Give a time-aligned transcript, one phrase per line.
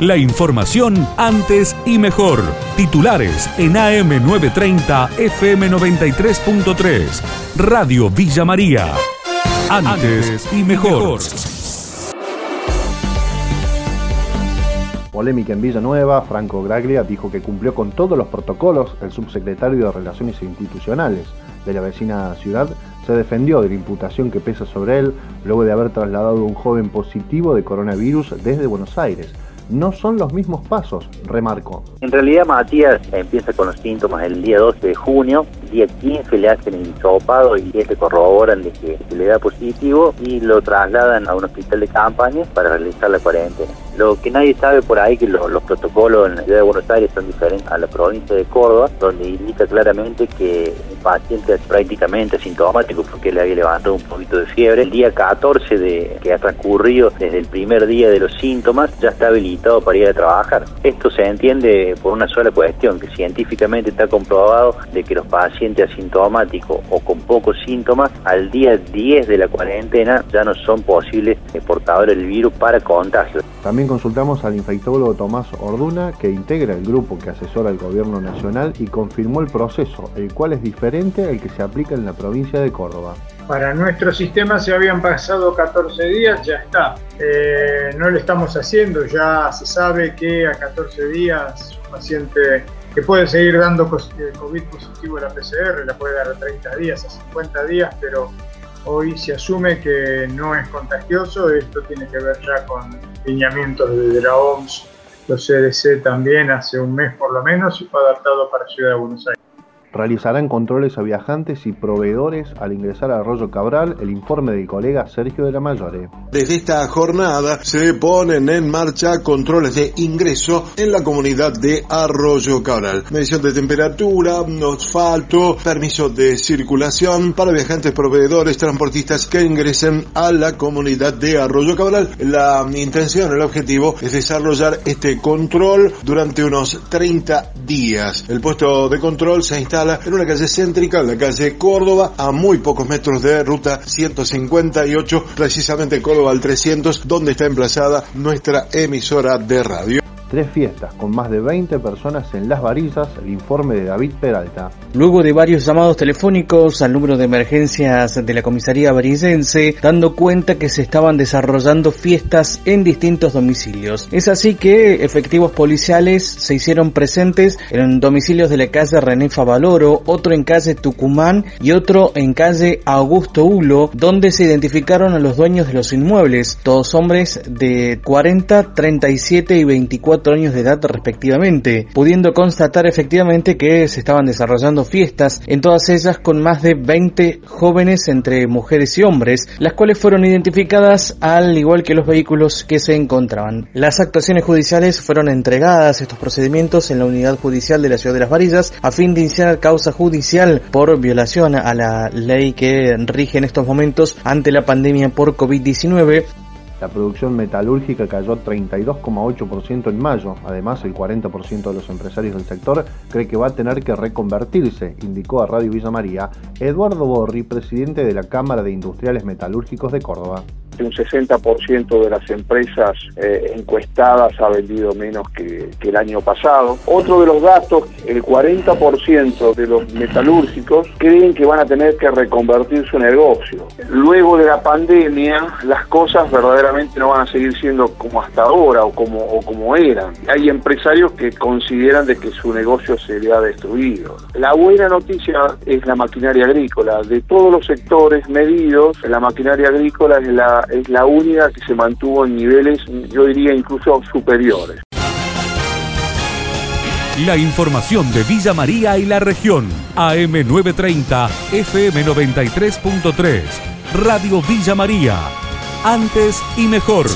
[0.00, 2.42] La información antes y mejor.
[2.76, 7.22] Titulares en AM930 FM93.3.
[7.56, 8.92] Radio Villa María.
[9.70, 11.20] Antes y mejor.
[15.12, 18.96] Polémica en Villanueva, Franco Graglia dijo que cumplió con todos los protocolos.
[19.00, 21.28] El subsecretario de Relaciones Institucionales
[21.64, 22.68] de la vecina ciudad
[23.06, 25.14] se defendió de la imputación que pesa sobre él
[25.44, 29.32] luego de haber trasladado a un joven positivo de coronavirus desde Buenos Aires
[29.68, 31.82] no son los mismos pasos, remarcó.
[32.00, 36.48] En realidad Matías empieza con los síntomas el día 12 de junio, día 15 le
[36.48, 41.34] hacen el hisopado y se corroboran de que, le da positivo y lo trasladan a
[41.34, 43.70] un hospital de campaña para realizar la cuarentena.
[43.96, 47.10] Lo que nadie sabe por ahí que los protocolos en la ciudad de Buenos Aires
[47.14, 52.36] son diferentes a la provincia de Córdoba, donde indica claramente que el paciente es prácticamente
[52.36, 54.82] asintomático porque le había levantado un poquito de fiebre.
[54.82, 59.10] El día 14 de que ha transcurrido desde el primer día de los síntomas ya
[59.10, 60.64] está habilitado para ir a trabajar.
[60.82, 65.63] Esto se entiende por una sola cuestión, que científicamente está comprobado de que los pacientes
[65.82, 71.38] asintomáticos o con pocos síntomas al día 10 de la cuarentena ya no son posibles
[71.66, 73.42] portadores del virus para contagio.
[73.62, 78.74] También consultamos al infectólogo Tomás Orduna, que integra el grupo que asesora al gobierno nacional
[78.78, 82.60] y confirmó el proceso, el cual es diferente al que se aplica en la provincia
[82.60, 83.14] de Córdoba.
[83.48, 86.94] Para nuestro sistema se habían pasado 14 días, ya está.
[87.18, 93.02] Eh, no lo estamos haciendo, ya se sabe que a 14 días un paciente que
[93.02, 93.84] puede seguir dando
[94.18, 97.96] eh, COVID positivo en la PCR, la puede dar a 30 días, a 50 días,
[98.00, 98.30] pero
[98.84, 101.50] hoy se asume que no es contagioso.
[101.50, 104.88] Esto tiene que ver ya con lineamientos de la OMS,
[105.26, 108.96] los CDC también hace un mes por lo menos y fue adaptado para Ciudad de
[108.96, 109.33] Buenos Aires
[109.94, 115.06] realizarán controles a viajantes y proveedores al ingresar a Arroyo Cabral, el informe del colega
[115.06, 116.08] Sergio de la Mayore.
[116.32, 122.62] Desde esta jornada se ponen en marcha controles de ingreso en la comunidad de Arroyo
[122.62, 123.04] Cabral.
[123.10, 124.40] Medición de temperatura,
[124.74, 131.76] asfalto, permiso de circulación para viajantes, proveedores, transportistas que ingresen a la comunidad de Arroyo
[131.76, 132.10] Cabral.
[132.18, 138.24] La intención, el objetivo es desarrollar este control durante unos 30 días.
[138.28, 142.58] El puesto de control se instala en una calle céntrica, la calle Córdoba, a muy
[142.58, 149.62] pocos metros de ruta 158, precisamente Córdoba al 300, donde está emplazada nuestra emisora de
[149.62, 154.12] radio tres fiestas con más de 20 personas en Las Varillas, el informe de David
[154.20, 154.70] Peralta.
[154.94, 160.56] Luego de varios llamados telefónicos al número de emergencias de la comisaría varillense, dando cuenta
[160.56, 164.08] que se estaban desarrollando fiestas en distintos domicilios.
[164.12, 170.02] Es así que efectivos policiales se hicieron presentes en domicilios de la calle René Favaloro,
[170.06, 175.36] otro en calle Tucumán y otro en calle Augusto Hulo, donde se identificaron a los
[175.36, 181.86] dueños de los inmuebles, todos hombres de 40, 37 y 24 años de edad respectivamente,
[181.92, 187.40] pudiendo constatar efectivamente que se estaban desarrollando fiestas, en todas ellas con más de 20
[187.46, 192.78] jóvenes entre mujeres y hombres, las cuales fueron identificadas al igual que los vehículos que
[192.78, 193.68] se encontraban.
[193.72, 198.20] Las actuaciones judiciales fueron entregadas estos procedimientos en la unidad judicial de la ciudad de
[198.20, 203.38] Las Varillas a fin de iniciar causa judicial por violación a la ley que rige
[203.38, 206.24] en estos momentos ante la pandemia por COVID-19
[206.84, 210.34] la producción metalúrgica cayó 32,8% en mayo.
[210.44, 214.94] Además, el 40% de los empresarios del sector cree que va a tener que reconvertirse,
[215.02, 216.28] indicó a Radio Villa María
[216.60, 220.44] Eduardo Borri, presidente de la Cámara de Industriales Metalúrgicos de Córdoba
[220.82, 226.78] un 60% de las empresas eh, encuestadas ha vendido menos que, el año pasado.
[226.86, 232.10] Otro de los datos, el 40% de los metalúrgicos creen que van a tener que
[232.10, 233.68] reconvertir su negocio.
[233.90, 238.84] Luego de la pandemia, las cosas verdaderamente no van a seguir siendo como hasta ahora
[238.84, 240.14] o como, o como eran.
[240.28, 244.16] Hay empresarios que consideran de que su negocio se le ha destruido.
[244.34, 247.02] La buena noticia es la maquinaria agrícola.
[247.02, 251.74] De todos los sectores medidos, la maquinaria agrícola es la es la única que se
[251.74, 252.80] mantuvo en niveles,
[253.10, 254.80] yo diría, incluso superiores.
[257.26, 259.68] La información de Villa María y la región.
[259.94, 263.42] AM930, FM93.3.
[263.94, 265.16] Radio Villa María.
[265.84, 267.06] Antes y mejor.